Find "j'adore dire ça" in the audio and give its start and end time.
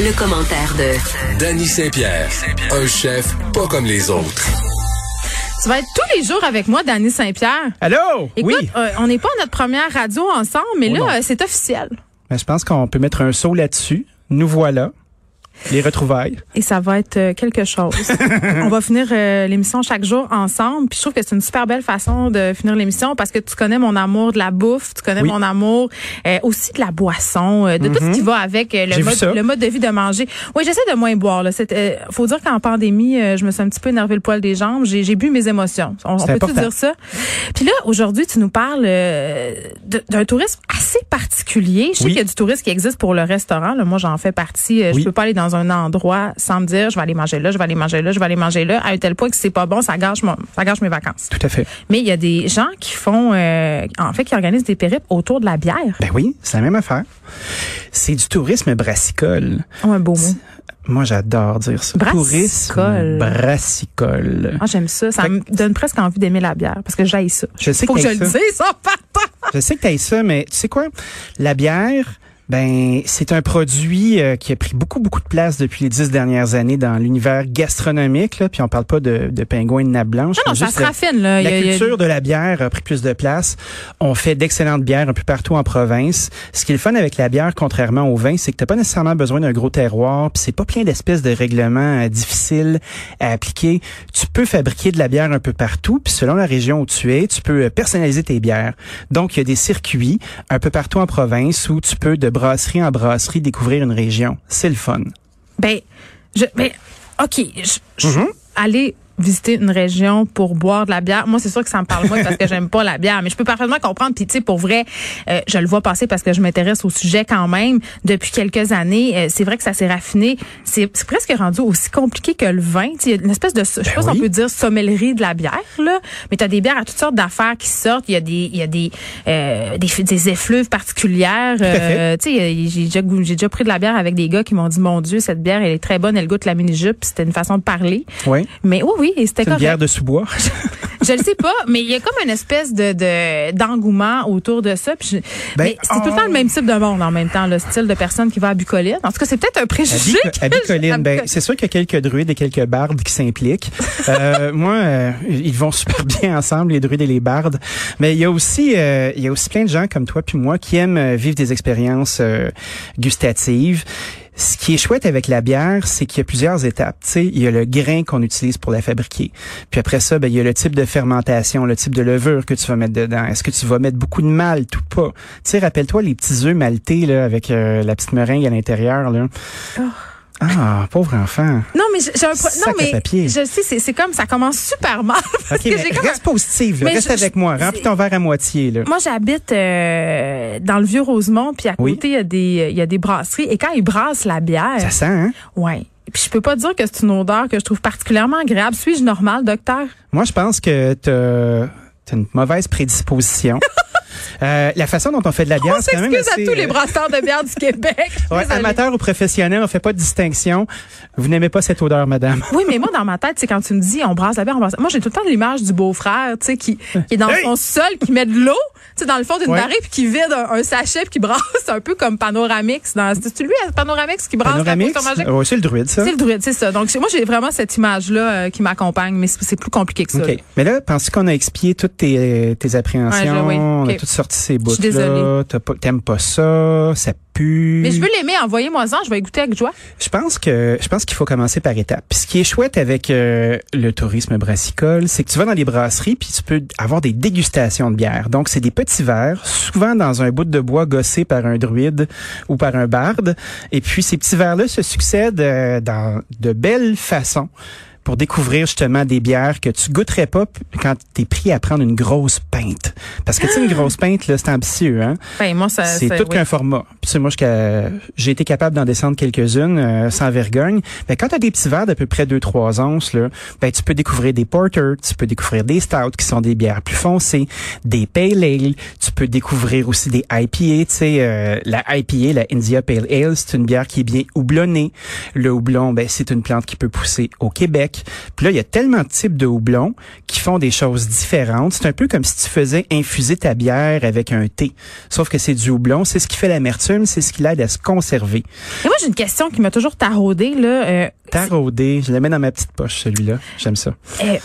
61.04-61.98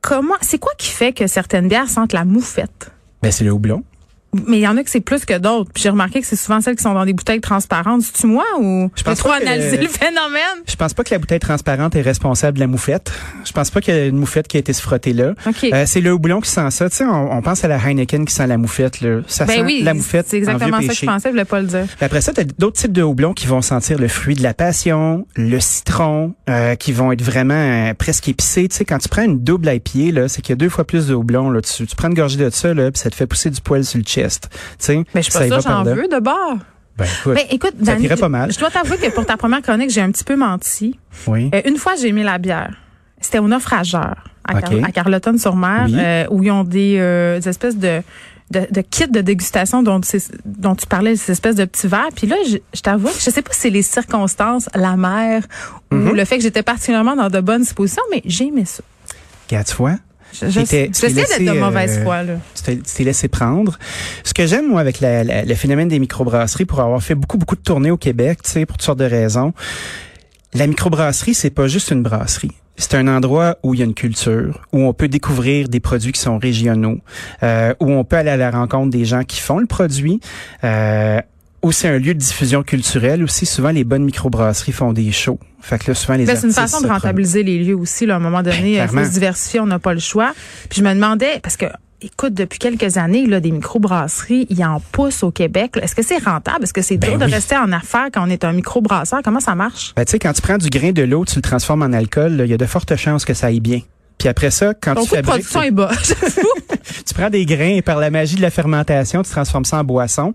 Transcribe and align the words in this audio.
comment, 0.00 0.34
c'est 0.40 0.58
quoi 0.58 0.72
qui 0.78 0.88
fait 0.88 1.12
que 1.12 1.26
certaines 1.26 1.68
bières 1.68 1.88
sentent 1.88 2.12
la 2.12 2.24
moufette? 2.24 2.90
Ben, 3.22 3.30
c'est 3.30 3.44
le 3.44 3.50
houblon. 3.52 3.84
Mais 4.34 4.58
il 4.58 4.62
y 4.62 4.68
en 4.68 4.76
a 4.76 4.82
que 4.82 4.90
c'est 4.90 5.00
plus 5.00 5.24
que 5.24 5.36
d'autres. 5.38 5.70
Puis 5.72 5.82
j'ai 5.82 5.90
remarqué 5.90 6.20
que 6.20 6.26
c'est 6.26 6.36
souvent 6.36 6.60
celles 6.60 6.76
qui 6.76 6.82
sont 6.82 6.94
dans 6.94 7.04
des 7.04 7.12
bouteilles 7.12 7.40
transparentes. 7.40 8.02
C'est-tu 8.02 8.26
moi 8.26 8.44
ou 8.58 8.90
Je 8.96 9.02
trop 9.14 9.30
analysé 9.30 9.76
le 9.76 9.88
phénomène? 9.88 10.62
Je 10.66 10.76
pense 10.76 10.94
pas 10.94 11.04
que 11.04 11.10
la 11.10 11.18
bouteille 11.18 11.38
transparente 11.38 11.94
est 11.96 12.02
responsable 12.02 12.56
de 12.56 12.60
la 12.60 12.66
moufette. 12.66 13.12
Je 13.44 13.52
pense 13.52 13.70
pas 13.70 13.80
qu'il 13.80 13.94
y 13.94 13.98
a 13.98 14.06
une 14.06 14.16
moufette 14.16 14.48
qui 14.48 14.56
a 14.56 14.60
été 14.60 14.72
se 14.72 14.80
frotter 14.80 15.12
là. 15.12 15.34
OK. 15.46 15.64
Euh, 15.72 15.84
c'est 15.86 16.00
le 16.00 16.12
houblon 16.12 16.40
qui 16.40 16.50
sent 16.50 16.70
ça. 16.70 16.88
Tu 16.88 16.96
sais, 16.96 17.04
on, 17.04 17.32
on 17.32 17.42
pense 17.42 17.64
à 17.64 17.68
la 17.68 17.76
Heineken 17.76 18.24
qui 18.24 18.34
sent 18.34 18.46
la 18.46 18.56
moufette. 18.56 19.00
Là. 19.00 19.20
Ça 19.26 19.44
ben 19.44 19.56
sent 19.56 19.62
oui, 19.62 19.82
la 19.82 19.94
moufette 19.94 20.28
c'est 20.28 20.38
exactement 20.38 20.76
en 20.76 20.80
vieux 20.80 20.88
ça 20.88 20.94
que 20.94 21.00
je 21.00 21.06
pensais, 21.06 21.28
je 21.28 21.32
voulais 21.32 21.44
pas 21.44 21.60
le 21.60 21.66
dire. 21.66 21.86
Puis 21.86 22.04
après 22.04 22.20
ça, 22.20 22.32
tu 22.32 22.40
as 22.40 22.44
d'autres 22.44 22.80
types 22.80 22.92
de 22.92 23.02
houblons 23.02 23.34
qui 23.34 23.46
vont 23.46 23.62
sentir 23.62 23.98
le 23.98 24.08
fruit 24.08 24.34
de 24.34 24.42
la 24.42 24.54
passion, 24.54 25.26
le 25.36 25.60
citron, 25.60 26.34
euh, 26.48 26.74
qui 26.74 26.92
vont 26.92 27.12
être 27.12 27.22
vraiment 27.22 27.54
euh, 27.54 27.94
presque 27.94 28.28
épicés. 28.28 28.68
Tu 28.68 28.76
sais, 28.76 28.84
quand 28.84 28.98
tu 28.98 29.08
prends 29.08 29.22
une 29.22 29.40
double 29.40 29.68
IPA, 29.72 30.20
là, 30.20 30.28
c'est 30.28 30.40
qu'il 30.40 30.52
y 30.52 30.54
a 30.54 30.56
deux 30.56 30.68
fois 30.68 30.84
plus 30.84 31.06
de 31.06 31.14
houblon. 31.14 31.50
Là. 31.50 31.60
Tu, 31.60 31.86
tu 31.86 31.96
prends 31.96 32.08
une 32.08 32.14
gorgée 32.14 32.38
de 32.38 32.48
ça, 32.50 32.72
là, 32.72 32.90
puis 32.90 33.00
ça 33.00 33.10
te 33.10 33.14
fait 33.14 33.26
pousser 33.26 33.50
du 33.50 33.60
poil 33.60 33.84
sur 33.84 33.98
le 33.98 34.04
chest. 34.04 34.21
Sais, 34.78 34.96
Mais 35.14 35.22
je 35.22 35.30
suis 35.30 35.32
ça 35.32 35.40
pas 35.48 35.60
ça, 35.60 35.68
j'en 35.68 35.82
veux 35.84 36.08
de 36.08 36.20
bord. 36.20 36.56
Ben, 36.98 37.06
écoute, 37.50 37.74
ça 37.82 37.96
t'irait 37.96 38.16
pas 38.16 38.26
je- 38.26 38.30
mal. 38.30 38.52
Je 38.52 38.58
dois 38.58 38.70
t'avouer 38.70 38.98
que 38.98 39.10
pour 39.10 39.24
ta 39.26 39.36
première 39.36 39.62
chronique, 39.62 39.90
j'ai 39.90 40.02
un 40.02 40.10
petit 40.10 40.24
peu 40.24 40.36
menti. 40.36 40.98
oui. 41.26 41.50
Euh, 41.54 41.62
une 41.64 41.76
fois, 41.78 41.94
j'ai 42.00 42.08
aimé 42.08 42.22
la 42.22 42.38
bière. 42.38 42.74
C'était 43.20 43.38
au 43.38 43.48
naufrageur 43.48 44.24
à, 44.44 44.60
Car- 44.60 44.72
OK. 44.74 44.84
à 44.84 44.90
Carleton-sur-Mer, 44.92 45.84
Oui. 45.86 45.94
euh, 45.96 46.26
où 46.30 46.42
ils 46.42 46.50
ont 46.50 46.64
des, 46.64 46.96
euh, 46.98 47.38
des 47.40 47.48
espèces 47.48 47.76
de, 47.76 48.02
de, 48.50 48.66
de 48.70 48.80
kits 48.82 49.08
de 49.08 49.20
dégustation 49.22 49.82
dont, 49.82 50.00
dont 50.44 50.74
tu 50.74 50.86
parlais, 50.86 51.16
ces 51.16 51.32
espèces 51.32 51.54
de 51.56 51.64
petits 51.64 51.86
verres. 51.86 52.08
Puis 52.14 52.26
là, 52.26 52.36
je, 52.48 52.58
je 52.74 52.80
t'avoue, 52.82 53.08
je 53.08 53.30
sais 53.30 53.40
pas 53.42 53.52
si 53.52 53.60
c'est 53.60 53.70
les 53.70 53.82
circonstances, 53.82 54.68
la 54.74 54.96
mer, 54.96 55.44
Mm-hmm. 55.92 56.08
ou 56.10 56.14
le 56.14 56.24
fait 56.24 56.36
que 56.38 56.42
j'étais 56.42 56.62
particulièrement 56.62 57.14
dans 57.16 57.28
de 57.28 57.40
bonnes 57.40 57.62
dispositions, 57.62 58.02
mais 58.10 58.22
j'ai 58.24 58.46
aimé 58.48 58.64
ça. 58.64 58.82
Regarde, 59.48 59.66
tu 59.66 59.74
j'essaie 60.32 60.88
d'être 60.88 61.54
de 61.54 61.58
mauvaise 61.60 61.98
euh, 61.98 62.02
foi, 62.04 62.22
là. 62.22 62.34
tu 62.54 62.62
t'es- 62.62 62.76
tu 62.76 62.94
t'es 62.96 63.04
laissé 63.04 63.28
prendre. 63.28 63.78
Ce 64.24 64.32
que 64.34 64.46
j'aime, 64.46 64.68
moi, 64.68 64.80
avec 64.80 65.00
la- 65.00 65.24
la- 65.24 65.44
le 65.44 65.54
phénomène 65.54 65.88
des 65.88 65.98
microbrasseries, 65.98 66.64
pour 66.64 66.80
avoir 66.80 67.02
fait 67.02 67.14
beaucoup, 67.14 67.38
beaucoup 67.38 67.56
de 67.56 67.60
tournées 67.62 67.90
au 67.90 67.96
Québec, 67.96 68.40
tu 68.42 68.50
sais, 68.50 68.66
pour 68.66 68.76
toutes 68.76 68.84
sortes 68.86 68.98
de 68.98 69.04
raisons, 69.04 69.52
la 70.54 70.66
microbrasserie, 70.66 71.34
c'est 71.34 71.50
pas 71.50 71.66
juste 71.68 71.90
une 71.90 72.02
brasserie. 72.02 72.52
C'est 72.76 72.94
un 72.94 73.06
endroit 73.06 73.58
où 73.62 73.74
il 73.74 73.80
y 73.80 73.82
a 73.82 73.84
une 73.86 73.94
culture, 73.94 74.62
où 74.72 74.80
on 74.80 74.92
peut 74.94 75.08
découvrir 75.08 75.68
des 75.68 75.78
produits 75.78 76.12
qui 76.12 76.20
sont 76.20 76.38
régionaux, 76.38 76.98
euh, 77.42 77.74
où 77.80 77.90
on 77.90 78.02
peut 78.02 78.16
aller 78.16 78.30
à 78.30 78.36
la 78.38 78.50
rencontre 78.50 78.90
des 78.90 79.04
gens 79.04 79.24
qui 79.24 79.40
font 79.40 79.58
le 79.58 79.66
produit, 79.66 80.20
euh, 80.64 81.20
où 81.62 81.70
c'est 81.72 81.88
un 81.88 81.98
lieu 81.98 82.14
de 82.14 82.18
diffusion 82.18 82.62
culturelle 82.62 83.22
aussi. 83.22 83.46
Souvent, 83.46 83.70
les 83.70 83.84
bonnes 83.84 84.04
microbrasseries 84.04 84.72
font 84.72 84.92
des 84.92 85.12
shows. 85.12 85.38
Fait 85.60 85.78
que 85.78 85.90
là, 85.90 85.94
souvent, 85.94 86.14
les 86.14 86.24
Ben, 86.24 86.36
c'est 86.36 86.46
une 86.46 86.52
façon 86.52 86.80
de 86.80 86.86
se 86.86 86.88
rentabiliser 86.92 87.42
les 87.44 87.58
lieux 87.62 87.76
aussi. 87.76 88.04
Là, 88.04 88.14
à 88.14 88.16
un 88.16 88.20
moment 88.20 88.42
donné, 88.42 88.78
Ben, 88.78 88.88
il 88.90 88.98
faut 88.98 89.04
se 89.04 89.12
diversifier, 89.12 89.60
on 89.60 89.66
n'a 89.66 89.78
pas 89.78 89.94
le 89.94 90.00
choix. 90.00 90.32
Puis 90.68 90.80
je 90.80 90.84
me 90.84 90.92
demandais, 90.92 91.38
parce 91.40 91.56
que, 91.56 91.66
écoute, 92.00 92.34
depuis 92.34 92.58
quelques 92.58 92.96
années, 92.96 93.26
là, 93.26 93.38
des 93.38 93.52
microbrasseries, 93.52 94.48
il 94.50 94.58
y 94.58 94.64
en 94.64 94.80
pousse 94.80 95.22
au 95.22 95.30
Québec. 95.30 95.78
Est-ce 95.80 95.94
que 95.94 96.02
c'est 96.02 96.18
rentable? 96.18 96.64
Est-ce 96.64 96.72
que 96.72 96.82
c'est 96.82 96.96
Ben 96.96 97.10
dur 97.10 97.20
oui. 97.20 97.26
de 97.26 97.32
rester 97.32 97.56
en 97.56 97.70
affaires 97.70 98.08
quand 98.12 98.26
on 98.26 98.30
est 98.30 98.44
un 98.44 98.52
microbrasseur? 98.52 99.20
Comment 99.22 99.40
ça 99.40 99.54
marche? 99.54 99.92
Ben, 99.94 100.04
tu 100.04 100.10
sais, 100.10 100.18
quand 100.18 100.32
tu 100.32 100.42
prends 100.42 100.58
du 100.58 100.68
grain 100.68 100.90
de 100.90 101.02
l'eau, 101.02 101.24
tu 101.24 101.36
le 101.36 101.42
transformes 101.42 101.82
en 101.82 101.92
alcool, 101.92 102.42
il 102.44 102.50
y 102.50 102.54
a 102.54 102.58
de 102.58 102.66
fortes 102.66 102.96
chances 102.96 103.24
que 103.24 103.34
ça 103.34 103.46
aille 103.46 103.60
bien. 103.60 103.82
Puis 104.18 104.28
après 104.28 104.50
ça, 104.50 104.74
quand 104.74 104.94
Ton 104.94 105.02
tu 105.04 105.10
coût 105.10 105.16
de 105.16 105.22
fabriques, 105.22 105.48
production 105.48 105.62
est 105.62 105.70
bas. 105.70 105.90
tu 107.06 107.14
prends 107.14 107.30
des 107.30 107.46
grains 107.46 107.76
et 107.76 107.82
par 107.82 107.98
la 107.98 108.10
magie 108.10 108.36
de 108.36 108.42
la 108.42 108.50
fermentation, 108.50 109.22
tu 109.22 109.30
transformes 109.30 109.64
ça 109.64 109.78
en 109.78 109.84
boisson. 109.84 110.34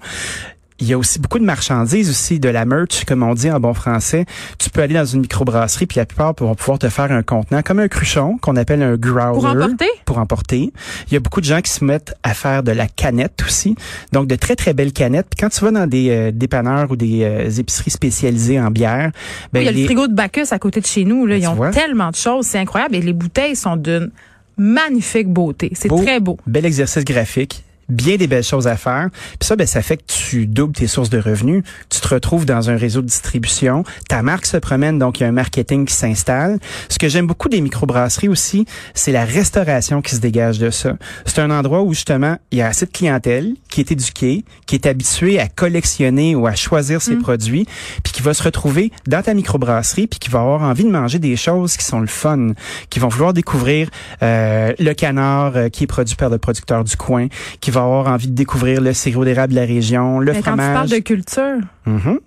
Il 0.80 0.88
y 0.88 0.94
a 0.94 0.98
aussi 0.98 1.18
beaucoup 1.20 1.40
de 1.40 1.44
marchandises 1.44 2.10
aussi, 2.10 2.40
de 2.40 2.50
la 2.50 2.64
merch, 2.66 3.04
comme 3.06 3.24
on 3.24 3.34
dit 3.34 3.50
en 3.50 3.60
bon 3.60 3.74
français. 3.74 4.26
Tu 4.60 4.70
peux 4.70 4.82
aller 4.82 4.94
dans 4.94 5.06
une 5.06 5.22
microbrasserie, 5.22 5.88
puis 5.88 5.98
la 5.98 6.06
plupart 6.06 6.34
vont 6.38 6.54
pouvoir 6.54 6.78
te 6.78 6.88
faire 6.90 7.12
un 7.12 7.24
contenant 7.24 7.64
comme 7.64 7.80
un 7.80 7.88
cruchon, 7.88 8.38
qu'on 8.38 8.56
appelle 8.56 8.84
un 8.84 8.96
growler. 8.96 9.34
Pour 9.34 9.46
emporter? 9.48 9.86
Pour 10.06 10.18
emporter. 10.20 10.72
Il 11.08 11.14
y 11.14 11.18
a 11.18 11.20
beaucoup 11.20 11.42
de 11.42 11.46
gens 11.46 11.62
qui 11.62 11.72
se 11.72 11.84
mettent 11.84 12.14
à 12.22 12.34
faire 12.36 12.62
de 12.62 12.72
la 12.72 12.88
canette 12.88 13.42
aussi. 13.46 13.76
Donc, 14.12 14.28
de 14.28 14.36
très, 14.36 14.56
très 14.56 14.74
belles 14.74 14.94
canettes. 14.94 15.28
Puis 15.30 15.40
quand 15.42 15.50
tu 15.50 15.62
vas 15.66 15.72
dans 15.72 15.88
des 15.88 16.10
euh, 16.12 16.32
dépanneurs 16.32 16.92
ou 16.92 16.96
des 16.96 17.24
euh, 17.24 17.50
épiceries 17.50 17.90
spécialisées 17.92 18.60
en 18.60 18.70
bière, 18.70 19.12
ben, 19.54 19.62
il 19.62 19.66
y 19.66 19.70
a 19.70 19.72
les- 19.72 19.80
le 19.82 19.86
frigo 19.86 20.08
de 20.08 20.14
Bacchus 20.14 20.48
à 20.52 20.60
côté 20.60 20.80
de 20.80 20.86
chez 20.86 21.06
nous. 21.06 21.26
Là. 21.26 21.36
Ben, 21.38 21.42
Ils 21.44 21.48
ont 21.48 21.56
vois. 21.56 21.72
tellement 21.72 22.12
de 22.12 22.16
choses. 22.16 22.46
C'est 22.46 22.60
incroyable. 22.60 22.96
Et 22.96 23.02
les 23.02 23.14
bouteilles 23.14 23.56
sont 23.56 23.78
d'une 23.78 24.12
magnifique 24.58 25.28
beauté. 25.28 25.72
C'est 25.76 25.88
Beau. 25.90 26.02
très 26.04 26.20
beau. 26.20 26.38
bel 26.48 26.66
exercice 26.66 27.04
graphique 27.06 27.64
bien 27.90 28.18
des 28.18 28.28
belles 28.28 28.44
choses 28.44 28.68
à 28.68 28.78
faire. 28.78 29.10
Puis 29.40 29.48
ça, 29.48 29.56
ben, 29.56 29.68
ça 29.68 29.82
fait 29.82 29.98
que 29.98 30.04
tu 30.08 30.48
doubles 30.48 30.74
tes 30.74 30.88
sources 30.88 31.10
de 31.10 31.20
revenus. 31.20 31.64
Tu 31.90 32.00
te 32.00 32.08
retrouves 32.08 32.46
dans 32.46 32.70
un 32.70 32.78
réseau 32.78 33.02
de 33.02 33.08
distribution. 33.08 33.84
Ta 34.10 34.22
marque 34.22 34.46
se 34.46 34.58
promène, 34.58 35.00
donc 35.00 35.20
il 35.20 35.24
y 35.24 35.26
a 35.26 35.30
un 35.30 35.34
marketing 35.34 35.86
qui 35.86 35.94
s'installe. 35.94 36.60
Ce 36.90 36.98
que 36.98 37.10
j'aime 37.10 37.28
beaucoup 37.28 37.50
des 37.50 37.62
microbrasseries 37.62 38.28
aussi, 38.28 38.66
c'est 38.94 39.12
la 39.12 39.26
restauration 39.26 40.02
qui 40.02 40.16
se 40.16 40.20
dégage 40.20 40.60
de 40.60 40.70
ça. 40.70 40.94
C'est 41.26 41.40
un 41.40 41.52
endroit 41.52 41.82
où 41.82 41.94
justement, 41.94 42.38
il 42.52 42.60
y 42.60 42.62
a 42.62 42.68
assez 42.68 42.86
de 42.86 42.92
clientèle 42.92 43.56
qui 43.70 43.82
est 43.82 43.92
éduquée, 43.92 44.44
qui 44.66 44.76
est 44.76 44.86
habituée 44.86 45.40
à 45.40 45.48
collectionner 45.48 46.36
ou 46.36 46.48
à 46.48 46.56
choisir 46.56 47.02
ses 47.02 47.16
produits, 47.16 47.66
puis 48.04 48.14
qui 48.14 48.22
va 48.22 48.34
se 48.34 48.44
retrouver 48.44 48.92
dans 49.08 49.22
ta 49.22 49.34
microbrasserie, 49.34 50.08
puis 50.08 50.20
qui 50.20 50.30
va 50.30 50.40
avoir 50.40 50.62
envie 50.62 50.84
de 50.84 50.90
manger 50.90 51.20
des 51.20 51.36
choses 51.36 51.78
qui 51.78 51.86
sont 51.86 52.00
le 52.00 52.08
fun, 52.08 52.50
qui 52.90 53.00
vont 53.00 53.08
vouloir 53.08 53.34
découvrir 53.34 53.90
euh, 54.24 54.74
le 54.80 54.94
canard 54.94 55.54
euh, 55.56 55.70
qui 55.70 55.84
est 55.84 55.88
produit 55.88 56.16
par 56.16 56.30
le 56.30 56.38
producteur 56.38 56.84
du 56.84 56.96
coin, 56.96 57.28
qui 57.60 57.72
va 57.72 57.77
avoir 57.84 58.08
envie 58.08 58.28
de 58.28 58.36
découvrir 58.36 58.82
le 58.82 58.94
sirop 58.94 59.26
d'érable 59.26 59.54
de 59.54 59.60
la 59.60 59.66
région, 59.66 60.20
le 60.20 60.32
Mais 60.34 60.42
quand 60.42 60.52
tu 60.52 60.58
fromage. 60.58 60.74
parles 60.76 60.90
de 60.90 60.98
culture, 61.00 61.60
Mhm. 61.86 62.20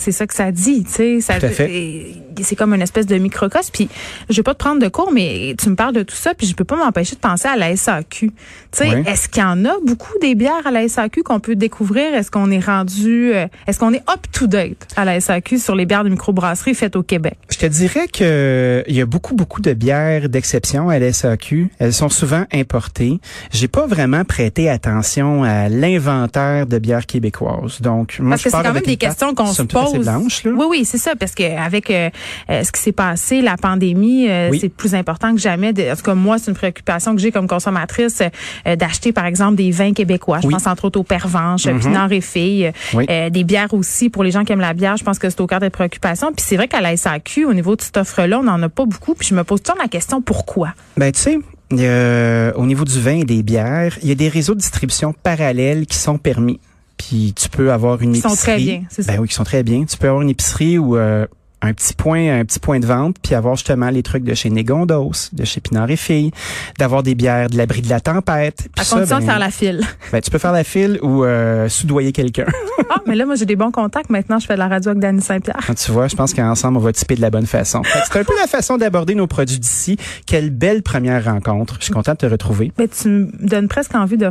C'est 0.00 0.12
ça 0.12 0.26
que 0.26 0.34
ça 0.34 0.50
dit, 0.50 0.84
tu 0.84 0.90
sais. 0.90 1.20
Ça, 1.20 1.38
Tout 1.38 1.46
à 1.46 1.48
fait. 1.50 1.66
c'est- 2.42 2.56
comme 2.56 2.72
une 2.74 2.82
espèce 2.82 3.06
de 3.06 3.16
microcosme. 3.16 3.70
Puis, 3.72 3.88
je 4.30 4.36
vais 4.36 4.42
pas 4.42 4.54
te 4.54 4.58
prendre 4.58 4.80
de 4.80 4.88
cours, 4.88 5.12
mais 5.12 5.54
tu 5.58 5.68
me 5.68 5.76
parles 5.76 5.94
de 5.94 6.02
tout 6.02 6.14
ça, 6.16 6.32
puis 6.34 6.46
je 6.46 6.54
peux 6.54 6.64
pas 6.64 6.76
m'empêcher 6.76 7.14
de 7.14 7.20
penser 7.20 7.48
à 7.48 7.56
la 7.56 7.70
SAQ. 7.76 8.28
Tu 8.28 8.32
sais, 8.72 8.88
Oui. 8.88 9.02
est-ce 9.06 9.28
qu'il 9.28 9.42
y 9.42 9.46
en 9.46 9.64
a 9.66 9.74
beaucoup 9.86 10.12
des 10.20 10.34
bières 10.34 10.66
à 10.66 10.70
la 10.70 10.82
SAQ 10.88 11.22
qu'on 11.22 11.38
peut 11.40 11.54
découvrir? 11.54 12.14
Est-ce 12.14 12.30
qu'on 12.30 12.50
est 12.50 12.64
rendu, 12.64 13.32
euh, 13.34 13.46
est-ce 13.66 13.78
qu'on 13.78 13.92
est 13.92 14.02
up 14.10 14.20
to 14.32 14.46
date 14.46 14.88
à 14.96 15.04
la 15.04 15.20
SAQ 15.20 15.58
sur 15.58 15.74
les 15.74 15.84
bières 15.86 16.02
de 16.04 16.08
microbrasserie 16.08 16.74
faites 16.74 16.96
au 16.96 17.02
Québec? 17.02 17.36
Je 17.50 17.58
te 17.58 17.66
dirais 17.66 18.08
que 18.08 18.82
il 18.88 18.94
y 18.96 19.00
a 19.02 19.06
beaucoup 19.06 19.34
beaucoup 19.34 19.60
de 19.60 19.72
bières 19.74 20.28
d'exception 20.28 20.88
à 20.88 20.98
la 20.98 21.12
SAQ. 21.12 21.68
Elles 21.78 21.92
sont 21.92 22.08
souvent 22.08 22.44
importées. 22.52 23.18
J'ai 23.52 23.68
pas 23.68 23.86
vraiment 23.86 24.24
prêté 24.24 24.68
attention 24.70 25.44
à 25.44 25.68
l'inventaire 25.68 26.66
de 26.66 26.78
bières 26.78 27.06
québécoises. 27.06 27.80
Donc 27.82 28.18
moi 28.18 28.30
Parce 28.30 28.40
je 28.42 28.44
que 28.48 28.56
c'est 28.56 28.62
quand 28.62 28.72
même 28.72 28.82
des 28.82 28.96
questions 28.96 29.34
qu'on 29.34 29.46
se 29.46 29.62
toute 29.62 29.72
assez 29.90 29.96
pose. 29.98 30.06
blanche, 30.06 30.44
là. 30.44 30.50
Oui, 30.56 30.66
oui, 30.70 30.84
c'est 30.84 30.98
ça, 30.98 31.14
parce 31.16 31.34
que 31.34 31.42
avec 31.58 31.90
euh, 31.90 32.10
euh, 32.50 32.62
ce 32.64 32.72
qui 32.72 32.80
s'est 32.80 32.92
passé, 32.92 33.42
la 33.42 33.56
pandémie, 33.56 34.28
euh, 34.28 34.48
Oui. 34.50 34.58
c'est 34.60 34.68
plus 34.68 34.94
important 34.94 35.34
que 35.34 35.40
jamais. 35.40 35.72
De, 35.72 35.82
en 35.92 35.96
tout 35.96 36.02
cas, 36.02 36.14
moi, 36.14 36.38
c'est 36.38 36.50
une 36.50 36.56
préoccupation 36.56 37.14
que 37.14 37.20
j'ai 37.20 37.30
comme 37.32 37.46
consommatrice 37.48 38.22
euh, 38.66 38.76
d'acheter, 38.76 39.12
par 39.12 39.26
exemple, 39.26 39.56
des 39.56 39.70
vins 39.70 39.92
québécois. 39.92 40.38
Je 40.42 40.46
Oui. 40.46 40.52
pense 40.54 40.66
entre 40.66 40.84
autres 40.86 41.00
au 41.00 41.04
Pervenche, 41.04 41.66
Mhm. 41.66 41.80
Pinard 41.80 42.12
et 42.12 42.22
Oui. 42.94 43.06
des 43.30 43.44
bières 43.44 43.72
aussi 43.74 44.08
pour 44.10 44.24
les 44.24 44.30
gens 44.30 44.44
qui 44.44 44.52
aiment 44.52 44.60
la 44.60 44.74
bière. 44.74 44.96
Je 44.96 45.04
pense 45.04 45.18
que 45.18 45.28
c'est 45.30 45.40
au 45.40 45.46
cœur 45.46 45.60
des 45.60 45.70
préoccupations. 45.70 46.32
Puis 46.32 46.44
c'est 46.46 46.56
vrai 46.56 46.68
qu'à 46.68 46.80
la 46.80 46.96
SAQ, 46.96 47.44
au 47.46 47.54
niveau 47.54 47.76
de 47.76 47.82
cette 47.82 47.96
offre-là, 47.96 48.38
on 48.40 48.42
n'en 48.44 48.62
a 48.62 48.68
pas 48.68 48.84
beaucoup. 48.86 49.14
Puis 49.14 49.28
je 49.28 49.34
me 49.34 49.44
pose 49.44 49.62
toujours 49.62 49.80
la 49.80 49.88
question 49.88 50.20
pourquoi? 50.22 50.74
Ben, 50.96 51.10
tu 51.12 51.20
sais, 51.20 51.38
au 52.56 52.66
niveau 52.66 52.84
du 52.84 53.00
vin 53.00 53.18
et 53.20 53.24
des 53.24 53.42
bières, 53.42 53.96
il 54.02 54.08
y 54.08 54.12
a 54.12 54.14
des 54.14 54.28
réseaux 54.28 54.54
de 54.54 54.60
distribution 54.60 55.12
parallèles 55.22 55.86
qui 55.86 55.96
sont 55.96 56.18
permis. 56.18 56.60
Puis 57.00 57.32
tu 57.34 57.48
peux 57.48 57.72
avoir 57.72 58.02
une 58.02 58.14
sont 58.14 58.28
épicerie. 58.28 58.36
très 58.36 58.56
bien, 58.58 58.82
c'est 58.90 59.02
ça. 59.02 59.12
Ben 59.12 59.20
oui, 59.20 59.28
qui 59.28 59.34
sont 59.34 59.44
très 59.44 59.62
bien. 59.62 59.84
Tu 59.86 59.96
peux 59.96 60.06
avoir 60.08 60.20
une 60.20 60.28
épicerie 60.28 60.76
où 60.76 60.98
euh, 60.98 61.26
un 61.62 61.72
petit 61.72 61.94
point, 61.94 62.40
un 62.40 62.44
petit 62.44 62.58
point 62.58 62.78
de 62.78 62.86
vente, 62.86 63.16
puis 63.22 63.34
avoir 63.34 63.56
justement 63.56 63.90
les 63.90 64.02
trucs 64.02 64.24
de 64.24 64.34
chez 64.34 64.50
Négondos, 64.50 65.30
de 65.32 65.44
chez 65.44 65.60
Pinard 65.60 65.90
et 65.90 65.96
Filles, 65.96 66.30
d'avoir 66.78 67.02
des 67.02 67.14
bières 67.14 67.48
de 67.48 67.56
l'abri 67.56 67.82
de 67.82 67.88
la 67.88 68.00
tempête. 68.00 68.68
À 68.78 68.84
ça, 68.84 68.96
condition 68.96 69.16
de 69.16 69.22
ben, 69.22 69.26
faire 69.26 69.38
la 69.38 69.50
file. 69.50 69.80
ben, 70.12 70.20
tu 70.20 70.30
peux 70.30 70.38
faire 70.38 70.52
la 70.52 70.64
file 70.64 70.98
ou 71.02 71.24
euh, 71.24 71.68
soudoyer 71.68 72.12
quelqu'un. 72.12 72.46
Ah, 72.92 73.02
mais 73.06 73.14
là, 73.14 73.24
moi, 73.24 73.36
j'ai 73.36 73.44
des 73.44 73.54
bons 73.54 73.70
contacts. 73.70 74.10
Maintenant, 74.10 74.40
je 74.40 74.46
fais 74.46 74.54
de 74.54 74.58
la 74.58 74.66
radio 74.66 74.90
avec 74.90 75.00
Danny 75.00 75.20
Saint-Pierre. 75.20 75.60
Quand 75.64 75.74
tu 75.74 75.92
vois, 75.92 76.08
je 76.08 76.16
pense 76.16 76.34
qu'ensemble, 76.34 76.78
on 76.78 76.80
va 76.80 76.92
typer 76.92 77.14
de 77.14 77.20
la 77.20 77.30
bonne 77.30 77.46
façon. 77.46 77.82
C'est 77.84 78.18
un 78.18 78.24
peu 78.24 78.32
la 78.40 78.48
façon 78.48 78.78
d'aborder 78.78 79.14
nos 79.14 79.28
produits 79.28 79.60
d'ici. 79.60 79.96
Quelle 80.26 80.50
belle 80.50 80.82
première 80.82 81.24
rencontre. 81.24 81.76
Je 81.78 81.84
suis 81.84 81.92
content 81.92 82.12
de 82.12 82.16
te 82.16 82.26
retrouver. 82.26 82.72
Mais 82.78 82.88
tu 82.88 83.08
me 83.08 83.46
donnes 83.46 83.68
presque 83.68 83.94
envie 83.94 84.16
de 84.16 84.28